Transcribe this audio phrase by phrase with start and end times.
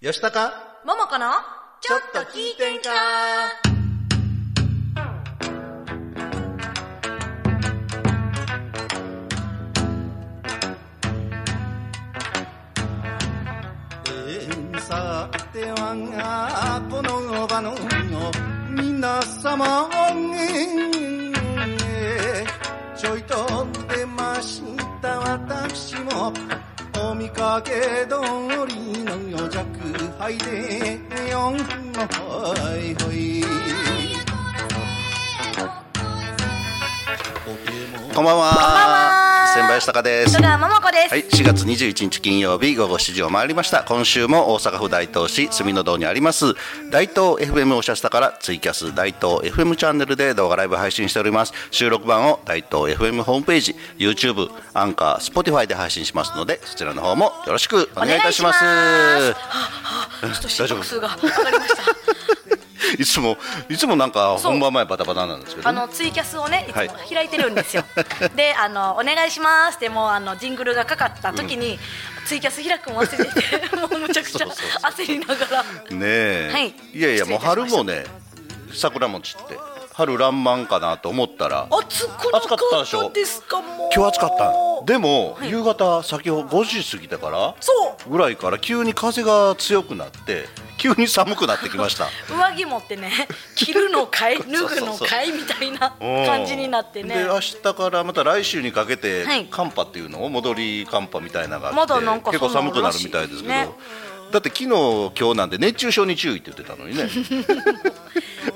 [0.00, 0.52] よしたか
[0.86, 1.26] ももこの
[1.80, 2.88] ちょっと聞いてんか？
[14.06, 17.74] えーさてはこの場の
[18.80, 19.88] 皆様
[20.32, 22.48] えー
[22.96, 24.62] ちょいと出まし
[25.02, 25.18] た。
[25.18, 26.32] 私もお
[27.18, 27.72] 見かけ
[28.06, 28.14] 通
[28.68, 29.66] りの弱
[30.20, 33.44] 敗でよんほいほい。
[38.14, 40.36] こんばんは千林隆です。
[40.36, 43.82] 戸川ももこです、はい、4月21日金曜日午後7時を回りました。
[43.82, 46.54] 今週も大阪府大東市住の堂にあります
[46.90, 51.52] 大東 FM おしゃスタからツイキャス大東 FM チャンネルで動画ライブ配信しております。
[51.70, 58.62] 収録版を大東 FM ホームページ YouTube アンカー Spotify で配信しますのでそちらの方もよろしくお願いいたします。
[58.62, 59.36] お願いし
[60.20, 62.07] ちょっと心拍数が上がりました
[63.02, 63.36] いつも
[63.68, 66.72] いつもなんか本番前バタバタなんですけど、ね、あのツイキャスをねい。
[66.72, 67.84] つもはい開いてるんですよ、
[68.34, 71.78] であのお願いしますってもうあのジングルがかかった時に、
[72.26, 75.62] ツイキャス開くの忘れてて もうむちゃくちゃ焦りながら。
[75.62, 76.74] ねえ、はい。
[76.92, 78.04] いやいやもう春もね
[78.74, 79.58] 桜餅って
[79.98, 83.90] 春爛漫かなと思ったら暑くなかったでしょですかもう。
[83.92, 85.50] 今日暑かったんでも、はい。
[85.50, 87.72] 夕方先ほど5時過ぎてからそ
[88.06, 88.08] う。
[88.08, 90.44] ぐらいから急に風が強くなって
[90.76, 92.06] 急に寒くなってきました。
[92.30, 93.10] 上着持ってね
[93.56, 97.16] 着るのかい脱ぐのかいみたいな 感じになってね。
[97.16, 99.46] で明日からまた来週にかけてはい。
[99.50, 103.58] 寒波っていうのを戻り寒波みたいなのがあってまだなんか結構寒くなるみたいですけど、そん。
[103.58, 107.08] なのらしいだって昨日今日なんで熱中症に注意って言ってたのにね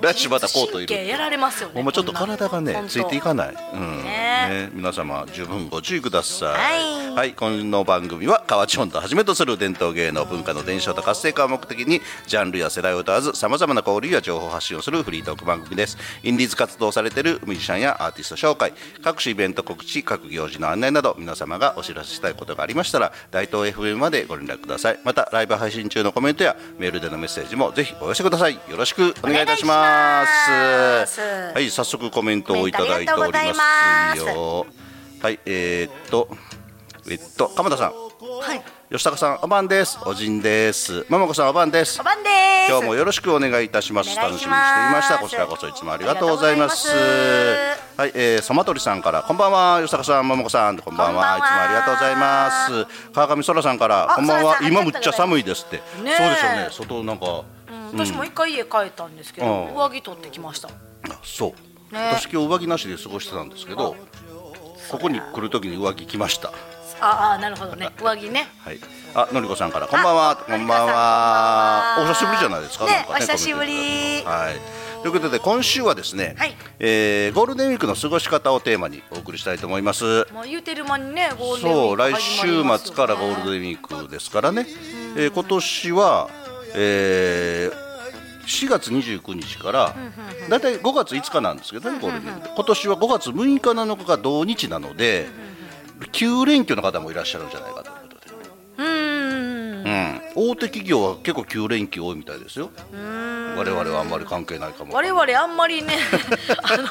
[0.00, 1.06] 来週またコートいる。
[1.06, 4.04] やられますよねほんまちょっと体がねついていかない、うん。
[4.04, 4.32] ね。
[4.48, 7.14] ね、皆様十分ご注意ください。
[7.14, 7.34] はい。
[7.34, 15.96] この番組は河内本とはじめとする伝統芸能文化の伝承と活性化を目的にジャンルや世代を問わずさまざまな交流や情報発信をするフリートーク番組です。
[16.22, 24.98] インディーズ活動をされているミュージシャンやアーティスト紹介各種イベント告知各行事の案内など皆様がお知らせしたいことがありましたら大東 FM までご連絡ください。
[25.04, 28.54] またライブ配信中のコメントやメールでのメッセージもぜひお寄せください。
[28.54, 31.20] よろしくお願いいたしますます。
[31.54, 34.66] はい早速コメントをいただいておりまますよ。
[35.20, 36.28] はいえー、っと
[37.08, 37.92] えっと鎌田さん。
[37.92, 38.62] はい。
[38.90, 39.98] 吉高さんおばんです。
[40.04, 41.06] おじんです。
[41.08, 42.00] まもこさんおばんです。
[42.00, 42.28] おばんで
[42.66, 42.70] す。
[42.70, 44.14] 今日もよろしくお願いいたします。
[44.14, 44.52] 楽しみにしてい
[44.92, 45.18] ました。
[45.18, 46.88] こちらこそいつもありがとうございます。
[47.96, 49.80] はい、えー、そまとりさんからこんばんは。
[49.80, 51.14] 吉高さんまもこさんこんばんは。
[51.14, 51.38] こんばんは。
[51.38, 53.12] いつもありがとうございます。
[53.14, 54.58] 川上そらさんからあこんばんは。
[54.62, 56.16] 今むっちゃ寒いですって、ねえ。
[56.16, 56.68] そうでしょうね。
[56.70, 57.44] 外なんかうん
[57.92, 60.68] 私も一回家帰ったんですけど、うん上着取ってきました。
[60.68, 60.72] あ
[61.22, 61.54] そ
[61.90, 62.10] う、ね。
[62.12, 63.96] 私今日上着なしで過ごしてたんですけど
[64.90, 66.52] ここに来る時に上着着ました。
[67.00, 67.90] ああなるほどね。
[68.00, 68.46] 上着ね。
[68.64, 68.78] はい。
[69.14, 71.96] あ、のりこさんから、こんばんは、こんばんは。
[71.98, 72.86] お久しぶりじゃないですか。
[72.86, 74.22] ねなんかお久しぶり。
[74.24, 74.52] は。
[74.52, 75.02] い。
[75.02, 76.54] ということで、今週はですね、はい。
[76.78, 80.26] えーゴールデンウィークの過ごし方をテーマにお送りしたいと思います。
[80.32, 82.94] もう言うてる間にねゴールデンウィそう、来ーク始まり週ますよね。
[82.94, 84.66] 末からゴールデンウィークですからね。
[85.16, 86.30] えー今年は、
[86.74, 87.92] えー
[88.46, 89.94] 4月29日から、
[90.48, 92.50] だいたい5月5日なんですけどね、ゴールデンウィーク。
[92.54, 95.28] 今年は5月6日7日が同日なので、
[96.12, 98.34] 9連休の方もいらっしゃるんじゃないかということで。
[98.78, 99.86] うーん
[100.36, 102.70] うん、大手企業は結構9連休多いみたいですよ。
[103.56, 104.94] 我々はあんまり関係ないかも。
[104.94, 105.98] 我々あんまりね
[106.62, 106.88] あの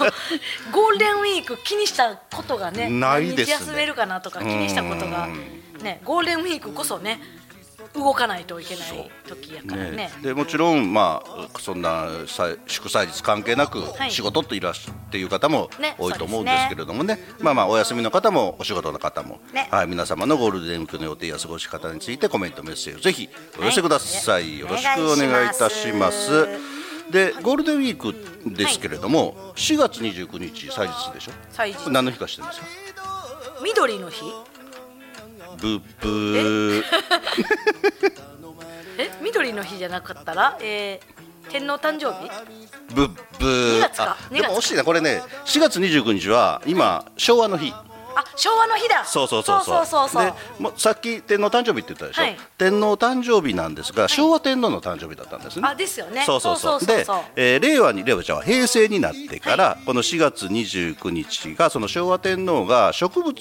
[0.72, 5.28] ゴールデンウィーク気にしたことがねないですね何日休めるかなとか気にしたことが
[5.82, 7.20] ねゴールデンウィークこそね
[7.94, 9.92] 動かないといけない時やからね。
[9.92, 14.12] ね、でもちろん、まあ、そんなさ祝祭日関係なくはい。
[14.12, 17.20] 仕事っていらっしゃっていう方もね多いと思うんですけれどもね。
[17.40, 19.68] まあまあお休みの方もお仕事の方も、ね。
[19.72, 26.48] はい、皆様のゴールデンウィークの予定や過ごし方についてコメントメッセージをぜひお寄せください、はいよろしくお願いいたします。
[27.12, 28.16] でゴールデンウィーク
[28.56, 31.32] ですけれども、4月29日祭日でしょ？
[31.50, 32.68] 祭日何の日か知ってますか？
[33.62, 34.24] 緑の日？
[35.60, 36.84] ブッブー
[38.98, 39.10] え？
[39.22, 42.30] 緑の日じゃなかったら、えー、天皇誕生日？
[42.94, 43.08] ブッ
[43.40, 43.78] ブー。
[43.78, 44.12] 2月か。
[44.12, 44.84] あ2月でも惜しいな。
[44.84, 47.74] これね4月29日は今昭和の日
[48.16, 49.06] あ昭和の日だ。
[49.06, 49.86] そうそうそうそう。
[49.86, 52.38] そうそうでもうさっき天皇誕生日って言ったでしょ、はい。
[52.58, 55.68] 天皇誕生日なんですが昭和天皇の誕生日だったんですね。
[55.68, 56.24] あですよね。
[56.26, 56.86] そうそうそう。
[56.86, 57.06] で
[57.36, 63.38] えー令和に令和じゃあ平成になってから、この4月29日がその昭和天皇が植物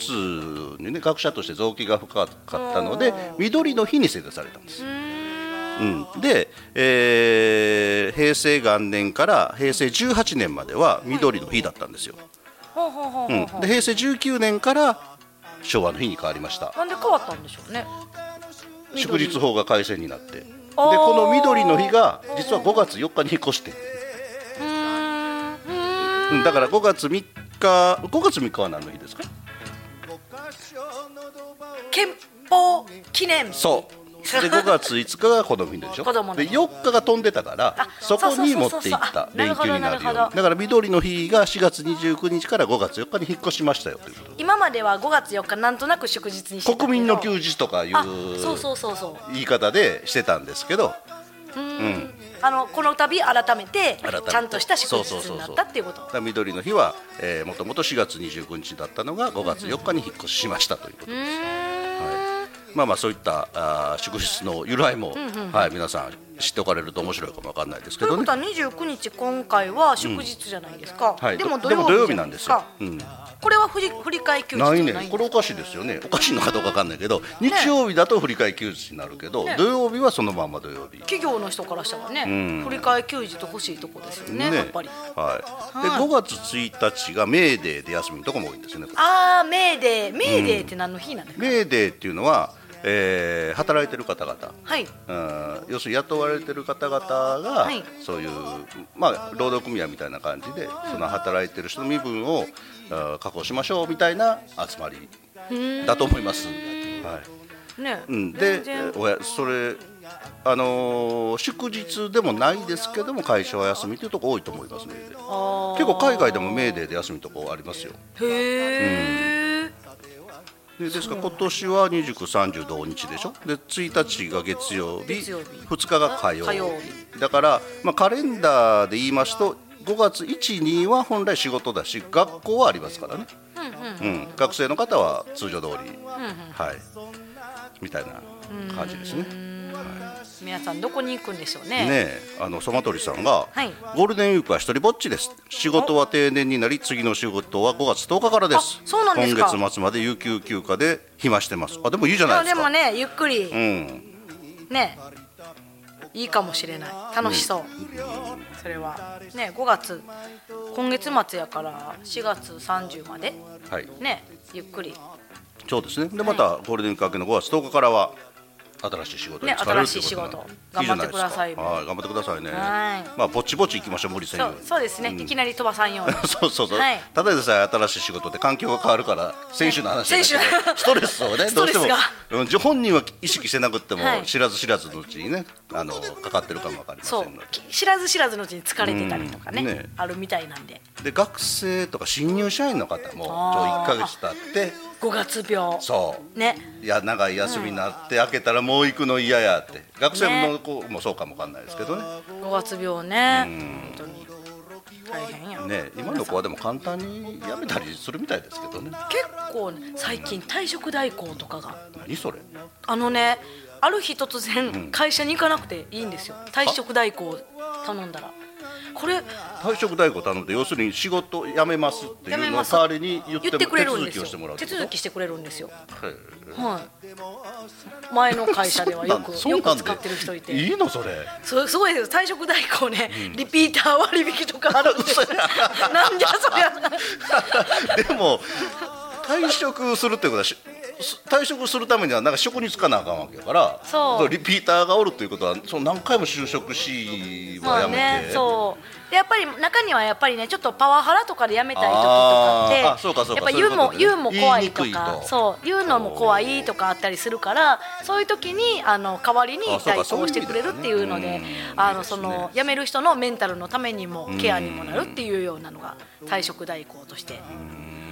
[0.78, 4.82] にね学者として造詣が深かったので緑の日に制定されたんです。
[4.84, 12.39] うん、で、えー平成元年から平成18年までは緑の日だったんですよ、ほうほ
[12.76, 14.98] うん、で平成19年から
[15.62, 16.72] 昭和の日に変わりました。
[16.76, 17.84] なんで変わったんでしょうね。
[18.94, 20.44] 祝日法が改正になって。
[20.76, 20.96] おー。
[20.96, 23.72] この緑の日が実は5月4日に引っ越して。
[26.30, 26.42] うん。
[26.44, 27.26] だから5月3日
[27.60, 29.22] 5月3日は何の日ですか？
[31.90, 32.14] 憲
[32.48, 33.52] 法記念。
[33.52, 36.04] そうで5月5日が子供の日でしょ？
[36.04, 40.18] 子供ので日4日が飛んでたからあそこに持っていった連休になるように。
[40.18, 44.36] だから緑の日が4月29日から5月4日に引っ越しましたよということで。
[44.38, 49.32] 今までは5月4日なんとなく祝日にして国民の休日とかいうあそうそうそうそう。
[49.32, 50.94] 言い方でしてたんですけど。
[51.56, 52.14] うん。
[52.42, 54.30] あのこの度改めて改めて。
[54.30, 56.20] ちゃんとした祝日になったっていうこと。
[56.20, 56.94] 緑の日は
[57.44, 62.29] もともと4月29日だったのが5月4日に引っ越ししましたということでうーん
[62.74, 65.14] まあまあそういったあー祝日の由来も、
[65.52, 68.24] はい、皆さん知っておかれると面白いかもわかんないですけどね。
[68.24, 68.82] ということ。
[68.82, 72.62] は29日今回は祝日じゃないですか、はい、でも土曜日日なんですよ。
[72.80, 72.98] うん、
[73.40, 75.08] これは振り振り替え休日ないね。
[75.10, 76.00] これおかしいですよね。
[76.04, 79.56] おかしいのかどうかわかんないけど日曜日だと振り替え休日になるけど、ね。
[79.58, 80.98] 土曜日はそのまま土曜日。
[81.00, 82.64] 企業の人からしたらね、ん。
[82.64, 84.88] 振り替え休日欲しいとこですよねやっぱり。
[85.14, 85.40] は
[85.80, 86.00] い、ではい。
[86.00, 88.86] 5月1日がメーデーで休みのとこも多いんですよね。
[88.96, 90.16] ああメーデー。
[90.16, 94.54] メーデーって何の日なんですか、メーデーっていうのは、えー働いてる方々。
[94.62, 94.86] はい。
[95.08, 95.64] うん。
[95.68, 97.82] 要するに雇われてる方々が、はい。
[98.00, 98.30] そういう、
[98.96, 102.46] まあ、労働組合みたいな感じで、その働いてる人の身分を
[102.90, 104.38] あ確保しましょうみたいな
[104.68, 105.08] 集まり
[105.86, 106.46] だと思います。
[106.46, 107.20] は
[107.78, 107.82] い。
[107.82, 108.62] ね、うん、で
[108.96, 109.74] おやそれ
[110.44, 114.94] あのー祝日でもないですけども会社は休みというとこ多いと思いますね
[115.78, 117.92] 結構海外でもメーデーで休みとこありますよ。
[118.20, 119.29] へえ、
[120.80, 123.34] でですから今年は29、30同日でしょ？
[123.44, 125.44] で1日が月曜日月曜日。
[125.68, 127.20] 2日が火曜日。
[127.20, 133.26] だから、まあ、カレンダーで言いますと5月1、2は本来仕事だし学校はありますからね、
[134.02, 135.74] うん学生の方は通常通り、
[136.06, 136.76] はい、
[137.82, 138.22] みたいな
[138.74, 139.26] 感じですね。
[140.42, 141.84] 皆さんどこに行くんでしょうね。
[141.84, 143.72] ねえあのソマトリさんが、はい。
[143.94, 145.30] ゴールデンウィークは一人ぼっちです。
[145.48, 148.80] 仕事は定年になり次の仕事は5月10日からです。
[148.84, 149.48] あそうなんですか。
[149.50, 151.78] 今月末まで有給休暇で暇してます。
[151.84, 152.56] あでもいいじゃないですか。
[152.56, 153.44] でもねゆっくり。
[153.44, 154.04] うん。
[154.70, 154.98] ね。
[156.12, 156.90] いいかもしれない。
[157.14, 157.62] 楽しそう、
[158.60, 159.20] それは。
[159.34, 160.02] ね5月
[160.74, 163.34] 今月末やから4月30まで。
[163.68, 163.88] はい。
[164.00, 164.94] ねゆっくり。
[165.68, 166.08] そうですね。
[166.08, 168.12] でまたゴールデンウィーク明けの5月10日からは
[168.88, 172.50] 新しい仕事にね疲れる新しいうこ頑張ってくださいはい頑張ってくださいね。
[172.50, 173.18] はい。
[173.18, 175.20] まあぼちぼち行きましょう無理せんそうですね、ん。
[175.20, 176.14] いきなり飛ばさんように。
[176.26, 177.02] そうそうそう、はい。
[177.12, 184.26] ただでさえ新しい仕事で環境が変わるから選手の話 ストレスをねどうしても本人は意識してなくっても、はい。
[184.26, 187.46] 知らず知らずのうちにねあのかかってるかもわかりませんので。
[187.50, 190.80] き知らず知らずのうちに疲れてたりとかね,、あるみたいなんで。
[191.02, 195.80] で学生とか新入社員の方もちょあー1か月経って5月病。
[195.80, 196.38] そう。
[196.38, 196.56] ね。
[196.82, 199.82] いや長い休みになって開けたらもう行くの嫌やって。
[199.98, 202.02] 学生の子もそうかもわかんないですけどね。
[202.42, 203.44] 5月病ね。
[203.44, 204.26] 本当に
[205.10, 205.60] 大変や。
[205.62, 208.90] ね今の子はでも簡単に辞めたりするみたいですけどね。
[209.08, 211.76] 結構ね最近退職代行とかが。
[211.98, 212.38] 何それ。
[212.86, 213.38] あのね
[213.80, 216.36] ある日突然会社に行かなくていいんですよ。
[216.52, 217.38] 退職代行
[217.86, 218.30] 頼んだら
[219.00, 219.18] これ
[219.62, 224.24] 退職代行頼んで要するに仕事辞めますっていうの代わりに言ってくれるんですよ。
[224.24, 224.80] 手続きをしてもらうって手こと？
[224.82, 225.70] 続きしてくれるんですよ。
[226.02, 228.14] へはい。
[228.14, 230.52] 前の会社ではよくよく使ってる人いて。
[230.52, 231.26] いいのそれ。
[231.42, 232.10] そうすごいです。
[232.10, 235.24] 退職代行ね、リピーター割引とかあるんですな
[236.10, 236.70] んじゃそりゃ。
[238.08, 238.40] でも
[239.24, 240.56] 退職するってことはし
[241.28, 244.28] 退職するためにはなんか職に就かなあかんわけやからそう。
[244.28, 249.10] リピーターがおるということはその何回も就職しはまあやめて、ねそう。
[249.10, 255.64] でやっぱり中にはやっぱりねちょっとパワハラとかで辞めたい時とかってあそうかそうかやっぱ言うも言うも怖いとかそう。
[255.64, 261.42] 言うのも怖いとかあったりするからそういう時にあの代わりに代行してくれるっていうので
[261.76, 267.40] あのその辞める人のメンタルのためにもケアにもなるっていうようなのが退職代行として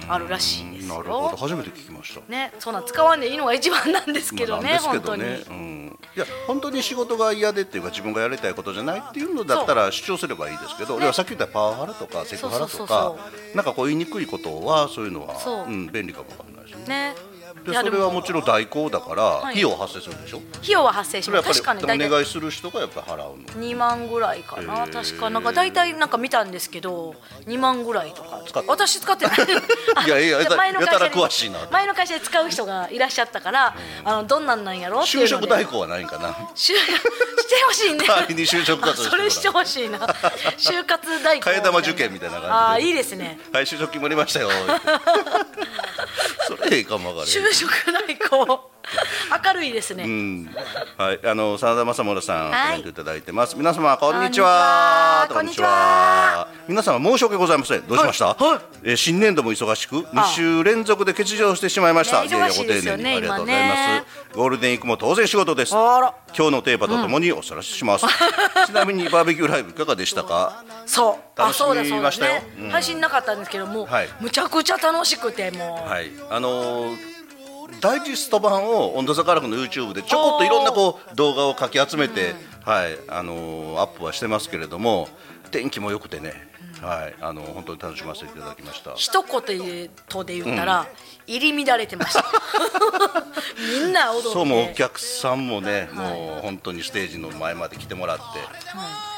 [0.07, 1.21] あるらしいですなるほど。
[1.31, 1.35] よ。
[1.37, 2.21] 初めて聞きました。
[2.31, 5.59] ね、そんなん使わんでいいのが一番なんですけどね、まあなんですけ本当に。
[5.59, 11.03] うん、いや本当に仕事が嫌でっていうか自分がやりたいことじゃないっていうのだったら主張すればいいですけど、ね。
[11.03, 13.15] いやさっき言ったパワハラとかセクハラとか
[13.51, 15.65] そなんかこう言いにくいことはそういうのはそう。
[15.65, 16.89] うん、便利かもわかんないですね。
[16.89, 17.15] ね、
[17.65, 18.21] でいやそれはも。
[18.21, 19.53] ちろん代行だからはい。
[19.53, 21.49] 費用発生するんでしょ、費用は発生します。
[21.49, 22.09] 確かに大体。
[22.09, 25.29] 願いする人がやっぱり払うの？2万ぐらいかな、確か。
[25.29, 27.15] なんか大体なんか見たんですけど
[27.47, 29.37] 2万ぐらいとか私使ってない。
[29.95, 35.01] あいやいやじゃあ前の会社でやたら詳しいな前の会社で使う人がいらっしゃったから、あのどんなんなんやろ？
[35.01, 36.29] っていう就職代行はないんかな？
[36.55, 36.75] 就して
[37.67, 38.05] ほしいね。
[38.07, 39.97] 代わりに就職活動それしてほしいな。
[40.57, 41.49] 就活代行。
[41.49, 42.53] 替え玉受験みたいな感じで。
[42.53, 43.39] ああいいですね。
[43.51, 44.49] はい就職決まりましたよ。
[46.49, 47.27] それええかもわかる。
[47.29, 48.71] 就職代行
[49.45, 50.49] 明るいですね、うん、
[50.97, 52.67] はい、あの真田正村さん、はい。
[52.69, 53.55] コメントいただいてます。
[53.55, 55.27] 皆様こんにちは。
[55.31, 56.47] こんにちは。
[56.67, 57.87] 皆様申し訳ございません。
[57.87, 58.27] どうしました？
[58.27, 58.43] はい。
[58.43, 58.59] はい。
[58.83, 62.21] えー新年度も忙しく、2週連続で欠場してしまいました。
[62.21, 64.05] ねいやいやご丁寧にありがとうございます。
[64.35, 65.71] ゴールデンウィークも当然仕事です。
[65.73, 68.05] 今日のテーマとともにお知らせします。
[68.67, 70.63] ちなみにバーベキューライブいかがでしたか？
[70.85, 71.39] そう。
[71.39, 72.33] 楽しみましたよ。
[72.33, 72.69] ね、うん。
[72.69, 74.09] 配信なかったんですけども、はい。
[74.19, 77.18] むちゃくちゃ楽しくてもう、はい、あのー
[77.81, 82.35] ダイジェスト版を温度差科学の YouTube でちょこっといろんなこう動画をかき集めて、
[82.65, 85.07] はいあのーアップはしてますけれども
[85.51, 86.33] 天気も良くてね、
[86.81, 88.93] はいあのー本当に楽しませていただきました。
[88.95, 90.87] 一言とで言ったら、
[91.27, 92.25] 入り乱れてました。
[93.83, 94.29] みんな踊って。
[94.29, 98.23] そうもうお客さんもね、もう本当にステージの前まで来てもらって、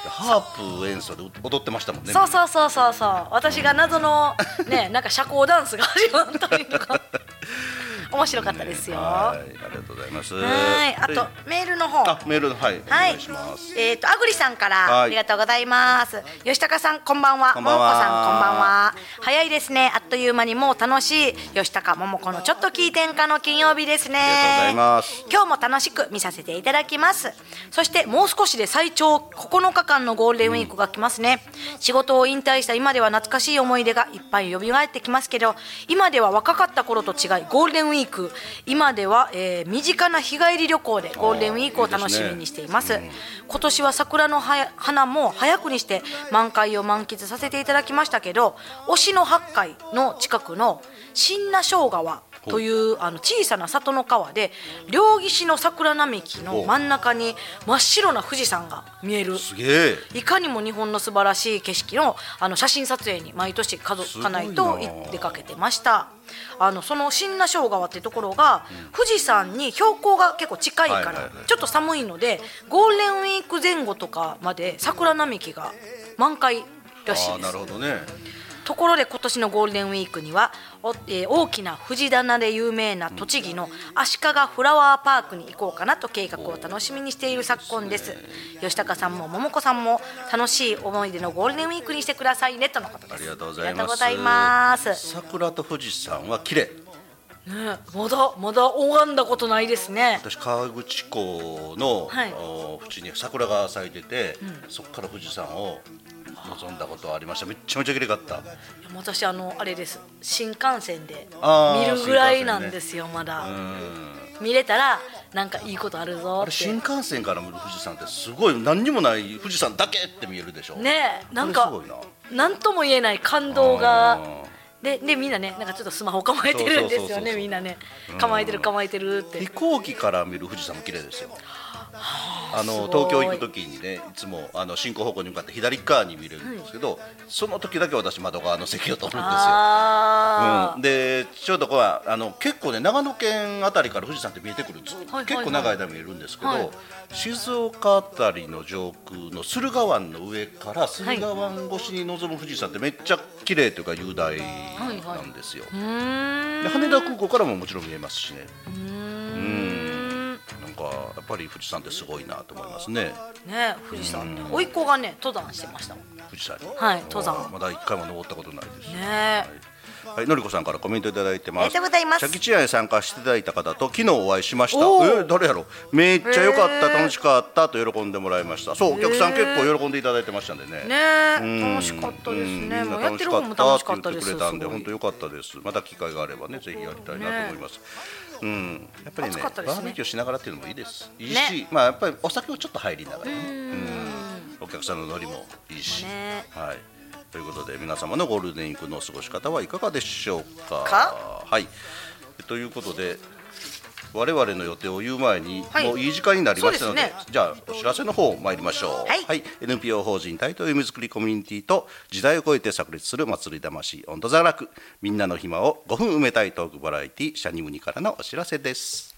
[0.07, 2.13] ハープ演奏で踊ってましたもんね。
[2.13, 3.27] そうそうそうそうそう。
[3.31, 4.35] 私が謎の
[4.67, 6.99] ねなんか社交ダンスが始まったりとか
[8.11, 10.35] 面白かったですよははい、ありがとうございます。
[10.35, 16.21] いあとメールの方あメールはい、おはい願いします。、えっ、とあぐりさんからはいありがとうございます。
[16.43, 17.55] 吉高さんこんばんは。
[17.55, 18.95] ももこさんこんばんは。
[19.21, 19.91] 早いですね。
[19.95, 24.19] あっという間にもう楽しい吉高ももこのちょっと聞いてんかの金曜日ですね。
[24.19, 27.31] ありがとうございます今日も楽しく見させていただきます。
[27.71, 31.41] そしてもう少しで最長9日間のゴールデンウィークが来ますね。
[31.79, 35.55] 仕事を引退した今では懐かしい思い出がいっぱい蘇ってきますけど、
[35.87, 38.00] 今では若かった頃と違いゴールデンウィーク
[38.65, 42.99] 今では、えー身近な日帰り旅行でゴールデンウィークを楽しみにしています。
[43.47, 48.55] 今年は桜の花も早くにして満開を満喫させていただきましたけど、
[48.87, 50.81] 推しの八海の近くの
[51.13, 54.51] 新名生川というあの小さな里の川で
[54.89, 57.35] 両岸の桜並木の真ん中に
[57.67, 59.37] 真っ白な富士山が見える。
[59.37, 59.97] すげえ。
[60.15, 64.79] いかにも日本の素晴らしい景色のあの写真撮影に毎年家族家内と
[65.11, 66.07] 出かけてました。
[66.59, 75.73] あのその新名生川っていうところが、富士山に標高が結構近いから、ちょっと寒いのでゴールデンウィーク前後とかまで桜並木が
[76.17, 76.63] 満開
[77.05, 77.41] らしいです。
[77.41, 78.20] なるほどね。
[78.71, 84.23] ところで今年のゴールデンウィークにはお、えー大きな藤棚で有名な栃木の足利
[84.55, 88.15] フラワーパークに行こうかなと計画を楽しみにしている昨今です。
[88.61, 89.99] 吉高さんも桃子さんも
[90.31, 93.13] 楽しい思い出のゴールデンウィークにしてくださいねとのことです。
[93.15, 94.95] ありがとうございます。
[94.95, 96.71] 桜と富士山は綺麗。
[97.47, 100.21] ねまだまだ拝んだことないですね。
[100.21, 102.33] 私川口湖の、はい。
[102.33, 104.37] お縁に桜が咲いてて、
[104.69, 105.81] そこから富士山を
[106.49, 107.45] 望んだことはありました。
[107.45, 108.41] めっちゃめちゃ綺麗かった。
[108.95, 109.99] 私あのあれです。
[110.21, 111.27] 新幹線で
[111.75, 113.45] 見るぐらいなんですよまだ。
[113.47, 114.21] うん。
[114.41, 114.99] 見れたら
[115.33, 116.51] なんかいいことあるぞって。
[116.51, 120.75] 新幹線から見る富士山ってすごい何にもない富士山だけって見えるでしょ。
[120.75, 121.97] ねえなんかこれすご
[122.33, 122.49] いな。
[122.49, 124.19] んとも言えない感動が。
[124.81, 127.77] ででみんなねなんかちょっとスマホ構えてるんですよねみんなね。
[128.19, 129.39] 構えてる構えてるって。
[129.39, 131.29] 飛行機から見る富士山も綺麗ですよ
[132.53, 139.21] あの東京行く時にねいつもあの進行方向に向かって左側に見れるんですけど、その時だけ私窓側の席を取るんですよ。
[139.21, 146.69] あうん、でちょうどこれはあの結構ね長野県あたりから富士山って見えてくるずっと結構長い間見えるんですけど、はい。
[147.13, 158.47] 静岡あたりの上空の駿河湾の上から駿河湾越しに望む富士山ってめっちゃ綺麗というか雄大なんですよ、で羽田空港からももちろん見えますしね
[160.73, 160.89] かや
[161.21, 163.13] っぱり富士山ってすごいなと思いますね。
[163.45, 164.41] ね富士山ね。
[164.51, 166.03] 甥っ子がね登山してましたもん。
[166.29, 166.75] 富士山に。
[166.75, 167.49] はい登山。
[167.51, 168.89] まだ一回も登ったことないです。
[168.93, 168.97] ね。
[168.97, 169.49] はい、
[170.27, 171.65] のりこさんからコメントいただいてます。
[171.65, 174.79] ありがとうございますチャキチアに参加していただいた方と昨日お会いしました。
[174.79, 175.65] えー誰やろ？
[175.91, 178.75] めっちゃ良かった、楽しかったと喜んでもらいました。
[178.75, 180.85] そう、お客さん結構喜んでいただいてましたんでね。
[180.87, 185.57] ねうん楽しかったですうんねもうみんなやってる方も楽しかったってです言ってくれたんで、本当良かったです。
[185.63, 187.79] また機会があればね、ぜひやりたいなと思います。
[188.41, 191.11] うん、やっぱりねねバーベキューしながらっていうのもいいです。
[191.19, 193.33] いいし、ねまあやっぱりお酒をちょっと入りながらね。
[193.33, 194.01] うん
[194.61, 196.05] お客さんのノリもいいし。
[196.05, 196.77] ねはい。
[197.31, 200.83] ということで皆様のゴールデンウィークの過ごし方はいかがでしょうか？
[200.83, 201.43] か？
[201.45, 201.67] はい。
[202.47, 203.17] ということで
[204.13, 209.07] 我々の予定を言う前に、はいもういい時間になりましたのでねじゃあお知らせの方参りましょう。
[209.07, 214.69] はい NPO 法人台東夢作りコミュニティと時代を超えて炸裂する祭り魂温度座楽
[215.01, 219.15] みんなの暇を5分埋めたいトークバラエティシャニムニからのお知らせです。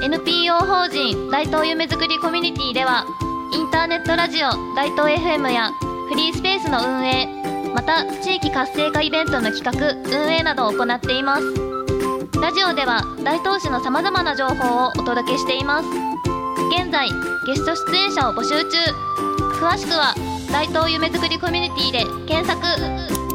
[0.00, 3.04] NPO 法人大東夢作りコミュニティでは
[3.52, 5.72] インターネットラジオ大東 FM や
[6.08, 7.28] フリースペースの運営
[7.74, 11.42] また地域活性化イベントの企画運営などを行っています。
[12.40, 15.88] ラジオでは大東市のさまざまな情報をお届けしています。
[16.70, 17.10] 現在
[17.46, 18.78] ゲスト出演者を募集中。
[19.60, 20.14] 詳しくは
[20.50, 23.27] 大東夢作りコミュニティで検索。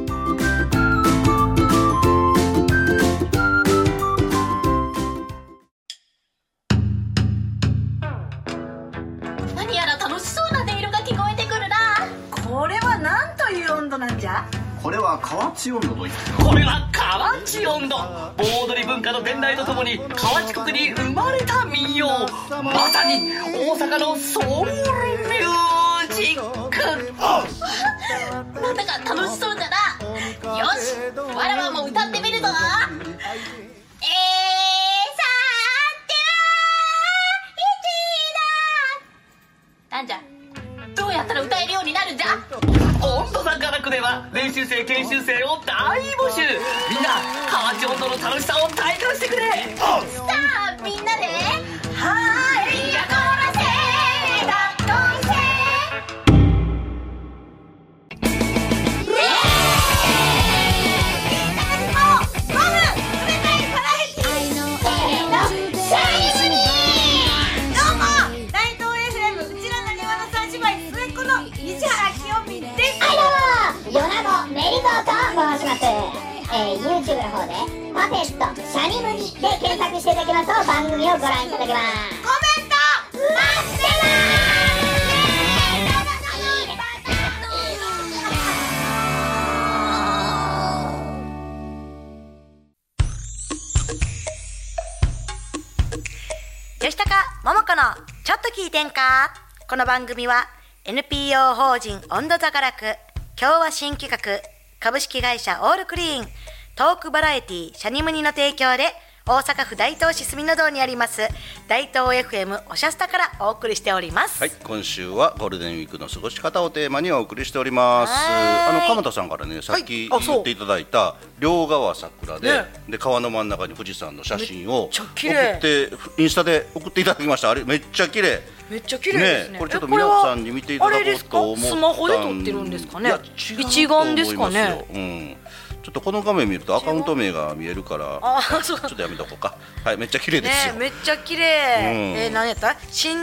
[14.06, 14.44] なんじゃ？
[14.82, 22.10] これは河内温度といってこれは河内音頭盆踊り文化の伝来とともに河内国に生まれた民謡。
[22.50, 26.80] まさに大阪のソウルミュージック。
[28.62, 29.78] なんだか楽しそうだな。
[30.60, 30.96] よし
[31.38, 32.48] わらわも歌ってみるぞ。
[34.02, 34.43] えー、
[42.24, 42.40] じゃ
[43.06, 46.40] 温度さんからくでは練習生研修生を大募集。
[46.90, 47.20] みんな
[47.52, 49.76] 河内音頭の楽しさを体感してくれ。
[49.76, 50.02] さ
[50.70, 51.26] あみんなで
[51.98, 52.53] はい
[77.44, 77.54] 方で、
[77.94, 81.86] パペット、シャニムニで検索していただきますと番組をご覧いただけます。
[82.22, 82.76] コメント
[83.20, 83.84] 待って
[96.80, 97.82] 吉高桃子の
[98.26, 99.34] ちょっと聞いてんか？
[99.70, 100.48] この番組は
[100.86, 102.98] NPO 法人温度座がらく
[103.40, 104.20] 今日は新企画
[104.82, 106.28] 株式会社オールクリーン
[106.76, 108.86] トークバラエティシャニムニの提供で
[109.28, 111.22] 大阪府大東市住の堂にあります
[111.68, 118.12] 大東 FM おしゃスタからお送りしております、はい、今週はゴールデンウィークの過ごし方をテーマにお送りしております。
[118.12, 122.66] あの鎌田さんからね、さっき言っていただいた両側桜で、ね。
[122.90, 125.58] で川の真ん中に富士山の写真をめっちゃ送綺麗。
[125.58, 127.52] ってインスタで送っていただきました。
[127.52, 128.42] あれめっちゃ綺麗。
[128.70, 129.60] めっちゃ綺麗ですね。
[129.60, 133.14] これちょっと皆さんに見ていただこうと思ったんスマホで撮ってるんですかね？
[133.36, 134.86] 一眼ですかね？
[134.92, 135.38] うん。
[135.84, 139.58] ちょっとこの画面見るとアカウント名が見えるから、あちょっとやめとこうか。
[139.84, 140.74] はい、めっちゃ綺麗ですよ。
[140.74, 142.18] ねめっちゃ綺麗、ん。
[142.18, 142.78] えー、何やった？
[142.90, 143.18] 新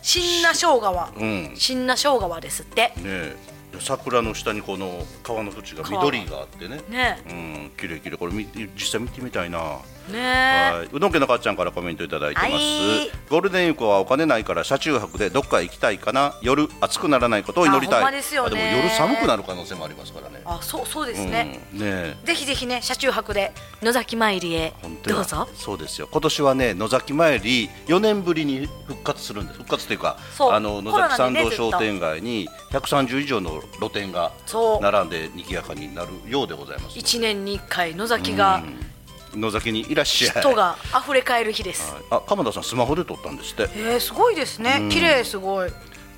[0.00, 1.52] 新名生川、うん。
[1.54, 2.92] 新名生川ですって。
[2.96, 3.36] ねえ。
[3.78, 6.80] 桜の下にこの川の縁が緑があってね。
[6.88, 8.16] ねうん綺麗綺麗。
[8.16, 10.18] これ見実際見てみたいなね。
[10.18, 10.88] えはい。
[10.92, 13.10] うどん家の母ちゃんからコメントいただいてます、はい。
[13.28, 16.34] ゴールデンウィークはお金ないから車中泊でどっか行きたいかな。
[16.42, 17.98] 夜暑くならないことを祈りたい。
[17.98, 18.48] あほんまですよね。
[18.48, 20.40] あでも夜寒くなる可能性もありますからね。
[20.44, 22.16] あそうそうですね、うん、ねえ。
[22.24, 24.72] ぜひぜひね車中泊で野崎参りへ。
[24.82, 25.48] 本当やどうぞ。
[25.54, 26.08] そうですよ。
[26.10, 29.58] 今年はね野崎参り4年ぶりに復活するんです。
[29.58, 30.52] 復活というかそう。
[30.52, 34.82] あの野コロ崎参道商店街に130以上の露店がそう。
[34.82, 38.62] 並んで賑やかになるようでございます一年に一回野崎が
[39.36, 40.40] 野崎にいらっしゃい。
[40.40, 42.02] 人が溢れ返る日です、はい。
[42.10, 43.68] あ鎌田さんスマホで撮ったんですって。
[43.76, 44.88] えー、すごいですね。
[44.90, 45.70] 綺麗すごい。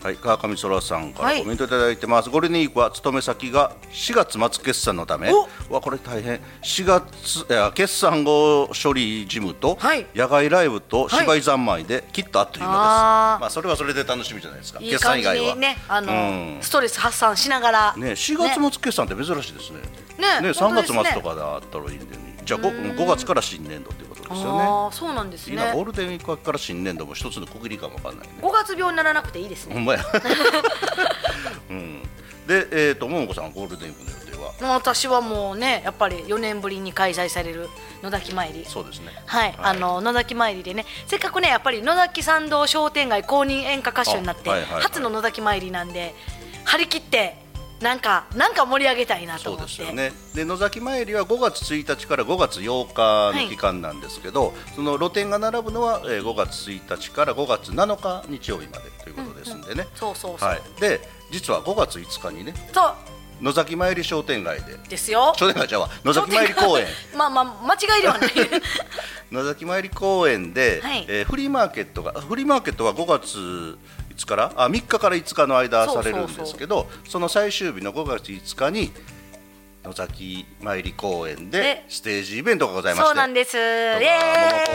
[0.02, 1.40] はい川上空さんからはい。
[1.40, 5.32] コメントいただいてます、ゴールデンウィークは勤め先が4月末決算のため。
[5.32, 5.48] お。
[5.74, 6.40] わこれ大変。
[6.62, 10.06] 4月いや決算後処理事務と、はい。
[10.14, 13.40] 野外ライブと芝居三昧できっとあっという間です、あー。
[13.40, 14.80] まあそれはそれで楽しみじゃないですか。
[14.80, 16.14] いい感じにねあの、う
[16.58, 16.62] ん。
[16.62, 17.94] ストレス発散しながら。
[17.96, 19.80] ね、4月末決算って珍しいですね。
[20.18, 20.40] ね。
[20.42, 22.27] ね、3ね月末とかであったらいいんでね。
[22.48, 24.62] じゃあ 5, 5月から新年度ということですよね。
[24.62, 28.34] ああそうなんですねいいな、ゴールデンウィークから新年度も一つの区切りかもわかんないね。
[28.40, 30.00] 5月病にならなくていいですねほんまや。
[31.68, 32.02] うん。
[32.46, 34.74] で、えっ、と、ももこさん、ゴールデンウィークの予定は？
[34.76, 37.68] 私はもうねやっぱり4年ぶりに開催される
[38.02, 39.08] 野崎参りそうですね。
[39.26, 46.14] はい、あの野崎参りでねせっかくねやっぱり野崎参道商店街公認演歌歌手になって、あはいはいはい初の野崎参りなんで
[46.64, 47.36] 張り切って
[47.80, 49.78] なんかなんか盛り上げたいなとそう思って。
[49.78, 50.12] ですよね。
[50.34, 59.86] で、野崎参りは5月1日から5月8日の期間なんですけど、その露店が並ぶのは、えー、5月1日から5月7日日曜日までということですんでね。
[59.94, 60.80] そうそうそう、はい。
[60.80, 62.94] で、実は5月5日にね、そう。
[63.40, 64.76] 野崎参り商店街で。
[64.88, 65.32] ですよ。
[65.36, 66.86] 商店街じゃあ野崎参り公園。
[67.16, 68.30] まあまあ間違いではない。
[69.30, 71.04] 野崎参り公園で、はい。
[71.08, 78.92] えーフリーマーケットがフリーマーケットは5月いつからあ3日から5日の間されるんですけどその最終日の5月5日に
[79.84, 83.50] 野崎参り公園ででステージイベントがございましてそうなんです。
[83.50, 84.18] イとエ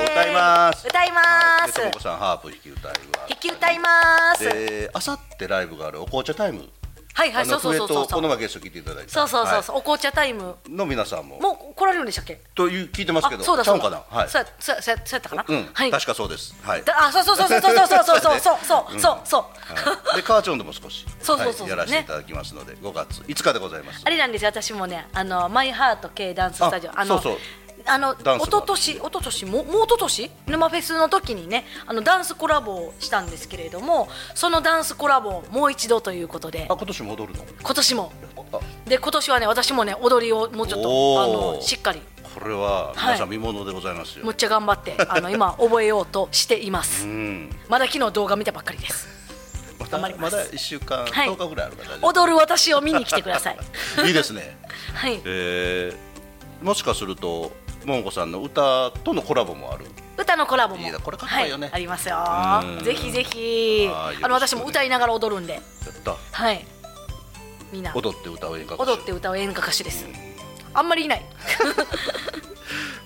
[0.08, 0.88] ー歌います。
[0.88, 2.98] 歌いまはいす、でともこさんハープ弾き歌いは
[3.30, 3.90] 弾き歌いま
[4.36, 4.44] す。
[4.44, 6.68] であさってライブがあるお紅茶タイム
[7.14, 9.12] はいはいそうそうそうこのまゲスト来ていただいた。
[9.12, 10.56] そうそうそうはそう、お紅茶タイム。
[10.68, 11.40] いの皆さんも。
[11.40, 12.40] もう来られるんでしたっけ？
[12.56, 13.42] という聞いてますけど。
[13.42, 14.04] あそうだそうだ。
[14.10, 14.30] はい。
[14.30, 15.92] そうやそうやそうやそうやったかな、うん、はい。
[15.92, 16.56] 確かそうです。
[16.64, 16.84] はい。
[16.84, 24.02] だあそうそうそうそうそうそうそうそうそうそうそうそうはい、で、カーチョンでも少し、そうそうそうはいやらせていただきますので、5月5日でございます。
[24.04, 27.38] あれなんですよ私もねあのマイハート系ダンススタジオあのそうそう
[27.86, 30.32] あの一昨年一昨年ももう一昨年？
[30.48, 36.66] 沼フェスの時にねあのダンスコラボをしたんですけれどもそのダンスコラボをもう一度ということで。
[36.70, 37.46] あ今年戻るの？
[37.62, 38.12] 今年も。
[38.54, 38.60] あ。
[38.86, 42.02] で今年はね私もね踊りをもうちょっとあのしっかり。
[42.34, 47.06] これは皆さん見ものでございますよ、むっちゃ頑張って あの今覚えようとしています。
[47.06, 47.56] うん。
[47.70, 49.08] まだ昨日動画見たばっかりです。
[49.92, 50.36] 頑張ります。
[50.36, 51.30] まだ1週間、はい。
[51.30, 53.58] 10日ぐらいあるから踊る私を見に来てください。
[53.98, 54.58] 夫 いいですね。
[54.96, 55.22] はい。
[55.26, 57.52] えー、もしかすると
[57.86, 59.86] もんこさんの歌とのコラボもある。
[60.18, 60.82] 歌のコラボも。
[60.82, 61.68] いいなこれかっこいいよね。
[61.68, 62.18] はありますよ。
[62.80, 62.84] うん。
[62.84, 63.88] ぜひぜひ。
[63.88, 65.54] はいあの私も歌いながら踊るんで。
[65.54, 65.62] やっ
[66.04, 66.16] た。
[66.32, 66.66] はい。
[67.72, 67.92] みんな。
[67.96, 68.92] 踊って歌う演歌歌手。
[68.92, 70.06] 踊って歌う演歌歌手です。
[70.74, 71.26] あんまりいない。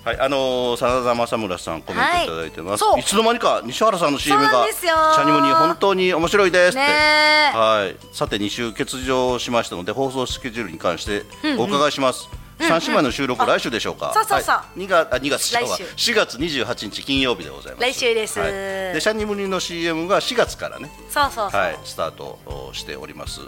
[0.07, 3.01] はい、あのー、真田正村さんコメントいただいてます、はい。
[3.01, 11.23] い、つの間にか西原さんの CM がチャニムに本当に面白いですって、はい、さて2週欠場しましたので放送スケジュールに関して
[11.57, 12.29] お伺いします、
[12.59, 14.11] 三姉妹の収録、来週でしょうか？
[14.13, 14.55] そうそうそう。
[14.55, 15.83] はい、2月あ2月来週。
[16.11, 17.83] 4月28日金曜日でございます。
[17.83, 18.39] 来週です。
[18.39, 20.89] はい、でシャニムニの CM が4月からね。
[21.09, 23.41] そうそうそう、はい、スタートをしております。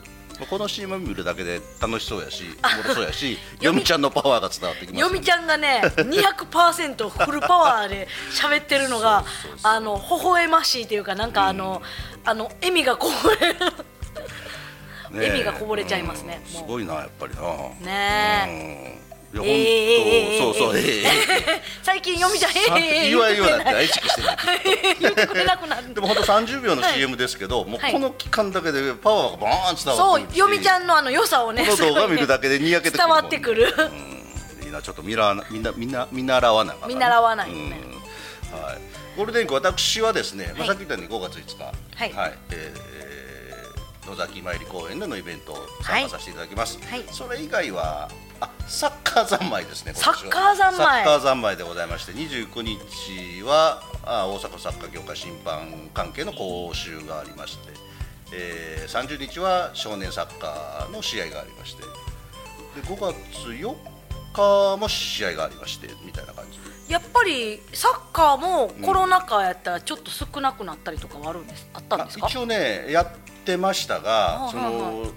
[0.50, 9.26] この CM 見るだけで楽しそうやし、おもろそうやし、よみちゃんのパワーが伝わってきます、よみちゃんがね200%フルパワーで喋ってるのが
[9.63, 11.82] あの微笑ましいというかなんかあの、
[12.24, 13.30] あの笑みがこぼ
[15.12, 17.41] 笑みがこぼれちゃいますねすごいなやっぱりな。
[17.86, 19.10] ねうん。
[19.32, 20.82] いや、えええ本当、そうそう、
[21.84, 25.93] 最近よみちゃええええ言わんようになって 言意識してない。
[25.93, 27.91] でも本当30秒の CM ですけど、もうはい。
[27.93, 33.72] この期間だけでパワーがバーン伝そうわってくるしよみちゃんのあの良さをねこの動画見るだけでにやけて伝わってくる。
[33.78, 34.65] うん。
[34.65, 36.95] いいなちょっと見らみんなみんな見習わなあかんな。
[36.95, 37.58] 見習わないはい、
[39.15, 40.67] ゴールデンウィーク私はですね、まあ、はい。
[40.69, 41.63] さっき言ったように5月5日。
[42.15, 42.34] はい。
[42.52, 43.28] えー
[44.10, 47.04] 野崎参り公園でのイベントを参加させていただきます、はい。
[47.12, 48.10] それ以外は
[48.41, 50.78] あサッカー三昧ですねサッカー三昧。
[50.78, 57.74] サッカー三昧でございまして29日はあ大阪サッカー協会審判関係の講習がありまして、
[58.34, 63.15] えー、30日は少年サッカーの試合がありましてで5月
[63.50, 63.76] 4
[64.34, 66.58] 日も試合がありましてみたいな感じ。
[66.88, 72.26] でやっぱりサッカーもコロナ禍やったらちょっと少なくなったりとかはあるんですあったんですか？
[72.26, 73.08] あ一応ねやっ
[73.49, 75.07] てましたが、あその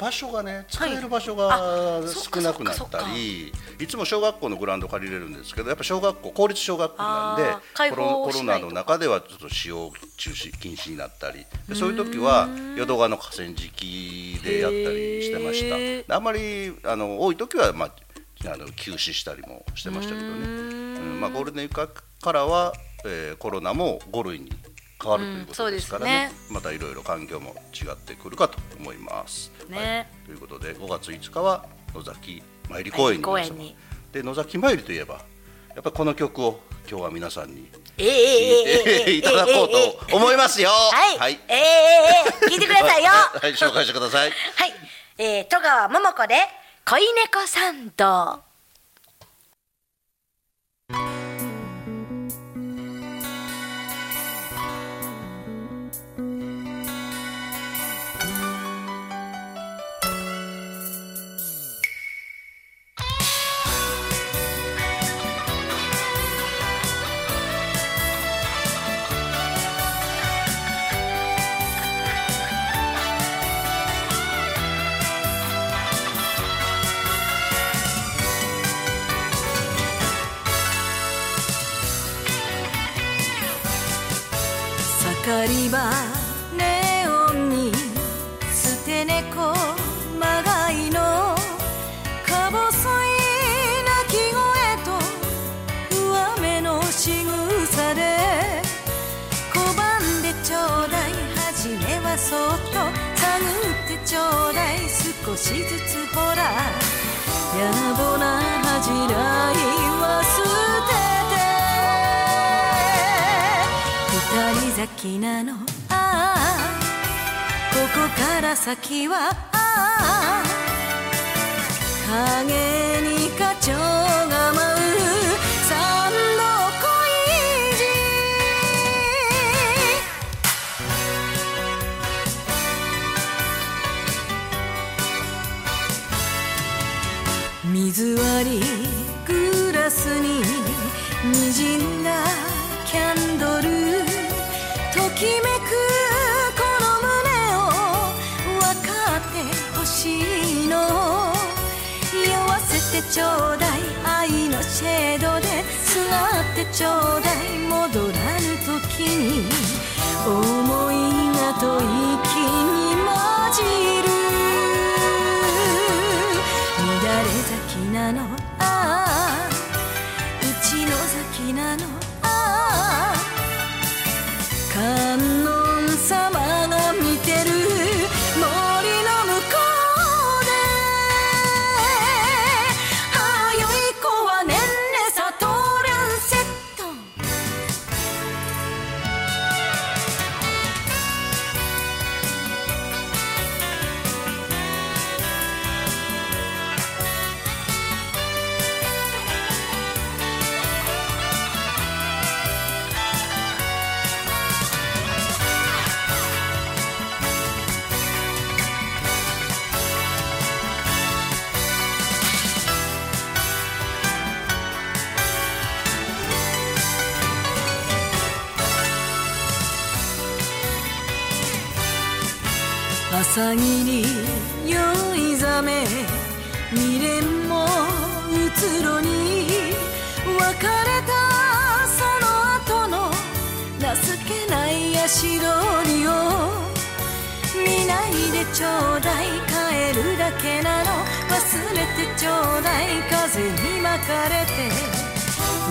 [0.00, 0.96] 場所がね使はい。
[0.96, 16.16] える場所あが少なくなったり、いつも小学校のグラウンド借りれるんですけどやっぱ小学校公立小学校なんでコロ放コロナの中ではちょっと使用中止禁止になったりでそういう時は淀川の河川敷でやったりしてました。
[16.16, 21.20] あんまりあの多い時は、まあ、あの休止したりもしてましたけどね、うん。
[21.20, 22.72] まあ、ゴールデンウィークからは、
[23.04, 24.50] えーコロナも5類に
[25.02, 29.50] 変わるということですからね,うんね、またいろいろ環境も違ってくるかと思います。
[29.68, 33.76] ね、はい、ということで5月5日は野崎参り公園に公園に
[34.12, 35.14] で野崎参りといえば
[35.74, 38.04] やっぱりこの曲を今日は皆さんに聴い
[39.04, 39.68] ていただこう
[40.10, 40.68] と思いますよ。
[40.68, 43.10] はい、はい、ええー、聞いてくださいよ。
[43.10, 44.30] はい、紹介してください。
[44.30, 44.72] はい、
[45.18, 46.36] えー、戸川桃子で
[46.84, 48.51] 恋猫さんと。
[85.52, 85.78] り場
[86.56, 87.72] ネオンに
[88.54, 89.52] 捨て猫
[90.18, 91.36] まがいの
[92.26, 93.12] か細い
[93.84, 94.48] 鳴き声
[94.86, 97.10] と上目の仕
[97.66, 98.16] 草で
[99.52, 102.80] 拒んでちょうだい初めはそっと
[103.20, 103.44] 探
[103.84, 106.50] ってちょうだい少しずつほら
[107.54, 109.61] 野暮な恥じらい
[115.02, 115.54] きなの。
[115.88, 116.78] ああ。
[117.74, 119.30] ここから先は。
[119.50, 120.42] ああ。
[122.44, 122.91] 影
[223.34, 224.04] 朝霧
[224.66, 225.86] 酔いざめ
[226.70, 229.46] 未練もうつろに
[230.38, 231.16] 別れた
[231.88, 233.10] その後の
[233.78, 233.86] 情
[234.28, 236.10] けない足取りを
[237.56, 239.28] 見ないでちょうだい。
[239.48, 240.90] 帰るだけなの。
[241.30, 241.40] 忘
[241.72, 243.00] れてちょうだい。
[243.08, 244.68] 風に巻かれて。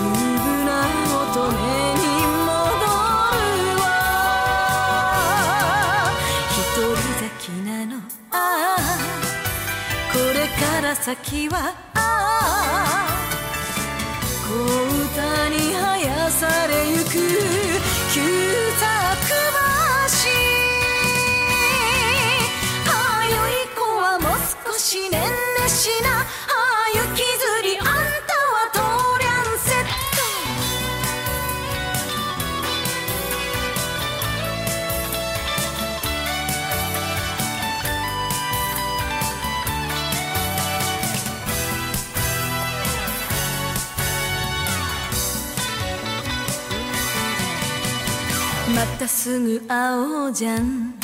[0.00, 0.82] 無ぶな
[1.30, 2.11] 乙女に
[11.02, 13.08] 先はああ
[14.46, 17.10] 小歌に生やされゆく
[18.14, 18.20] 旧
[18.78, 18.86] 作
[20.06, 20.30] 橋。
[22.86, 24.38] あよい子はもう
[24.72, 25.28] 少しねんね
[25.68, 26.10] しな。
[26.10, 26.11] い
[49.02, 50.94] たすぐ会おうじゃん。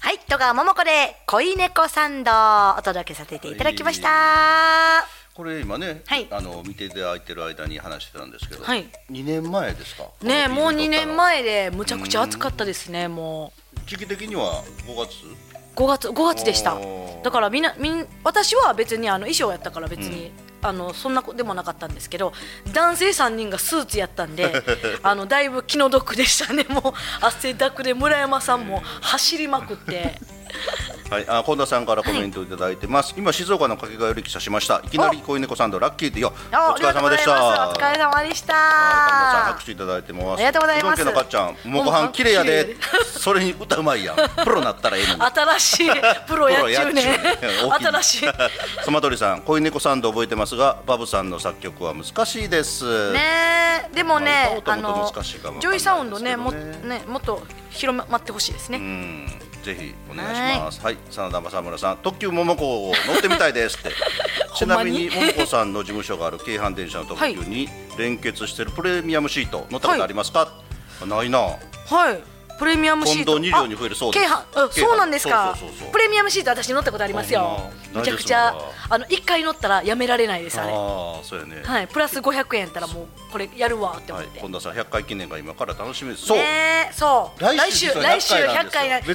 [0.00, 2.30] はい、戸川桃子で恋猫サンド
[2.78, 5.06] お届けさせていただきました。
[5.34, 6.28] これ今ね、はい。
[6.30, 8.88] あの見ていただいてる間に話してたんですけど、はい。
[9.10, 10.04] 2年前ですか？
[10.22, 13.52] ねえもう2年前前でむちゃくちゃ暑かったですねも
[13.86, 15.26] 時期的には5月？
[15.26, 16.78] う5月5月でした。
[17.22, 20.30] だからみんなみん私は別にあの衣装やったから別に、
[20.62, 22.32] あのそんなでもなかったんですけど
[22.72, 24.50] 男性3人がスーツやったんで
[25.02, 26.64] あのだいぶ気の毒でしたね。
[26.68, 30.18] もう汗だくで村山さんも走りまくって
[31.10, 34.80] はい、あ近田さんからコメントいただいてます、今静岡の掛川より記者しました。
[34.84, 36.32] いきなり恋猫サンドラッキーでよ。
[36.52, 37.68] おあ疲れ様でした。
[37.68, 38.54] お疲れ様でした。
[38.54, 40.32] はい神田さん拍手いただいてます。
[40.34, 41.02] ありがとうございます。
[41.02, 41.70] うどん家のかっちゃん。
[41.70, 42.76] もうご飯綺麗やで。
[43.04, 44.16] それに歌うまいやん。
[44.44, 45.20] プロなったらええのに。
[45.20, 45.90] 新しい。
[46.26, 47.18] プロやっちゅうね。
[47.80, 48.28] 新しい。
[48.82, 53.12] スマトリさん恋猫サンド覚えてますがバブさんの作曲は難しいです。
[53.12, 53.20] ね
[53.92, 53.94] え。
[53.94, 55.08] でもまあね歌おうと思う
[55.48, 60.80] あのジョイサウンドねもねねもっと広まってほしいですうねんぜひお願いします。
[60.82, 60.98] はい。
[61.10, 63.90] 真田正村さん特急桃子を乗ってみたいですって。
[64.54, 70.52] ちなみに桃子さんの事務所がある京阪電車の特急に連結してるプレミアムシート乗ったことありますか、
[71.06, 71.38] ないな。
[71.38, 71.56] は
[72.12, 72.33] い
[72.64, 73.32] プレミアムシート。
[73.32, 74.12] 今度2両に増えるそう
[74.72, 75.54] そうなんですか。
[75.92, 77.70] プレミアムシート私乗ったことありますよ。
[77.94, 78.54] めちゃくちゃ。
[78.88, 80.72] あの一回乗ったらやめられないですあれ。
[80.72, 81.62] ああそうやね。
[81.62, 86.24] はいプラス500円やったらもうこれやるわって思はいって、近田さん100回記念が今から楽しみです。
[86.24, 86.38] そう、
[86.90, 87.42] そう。
[87.42, 89.12] 来週来週100 100回な今日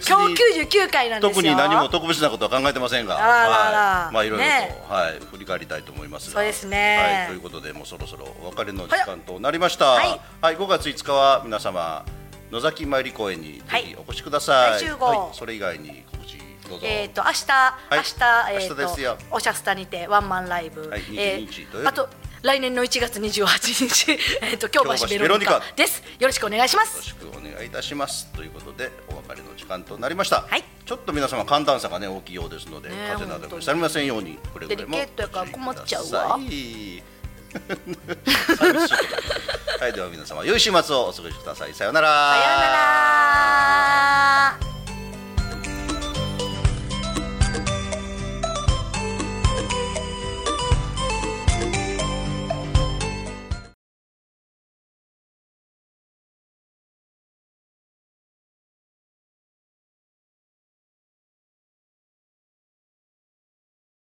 [0.68, 1.36] 99回なんですよ。
[1.36, 6.98] 特に何も特別なことは考えてませんが、はい、まあいろいろと、ねはい振り返りたいと思いますが、そうですね。
[6.98, 9.86] はい、ということでもうそろそろお別れの時間となりました。
[9.86, 10.22] はい。
[10.40, 12.06] はい、5月5日は皆様
[12.52, 14.90] 野崎参り公園にぜひお越しください。
[14.90, 15.36] はい。
[15.38, 16.38] それ以外に告知。
[16.84, 17.46] えっ、と明日、い。
[17.92, 19.18] 明日えっ、明日ですよ。
[19.30, 21.88] とおしゃスタにてワンマンライブ、はいえ22日土曜日。
[21.88, 22.10] あと
[22.42, 25.66] 来年の1月28日 えっと京橋ベロニカカ。
[25.76, 26.04] です。
[26.20, 27.10] よろしくお願いします。
[27.10, 28.28] よろしくお願いいたします。
[28.28, 30.64] ということでお別れの時間となりました、はい。
[30.86, 36.40] ちょっと皆様寒暖差がね大きいようですので、風邪などもされませんようにくれぐれもデリケートやから困っちゃうわ
[37.50, 38.94] 寂しい
[39.80, 41.74] はいでは皆様良い週末をお過ごしください。
[41.74, 42.08] さようなら。
[42.10, 42.60] さよう
[44.60, 44.79] なら。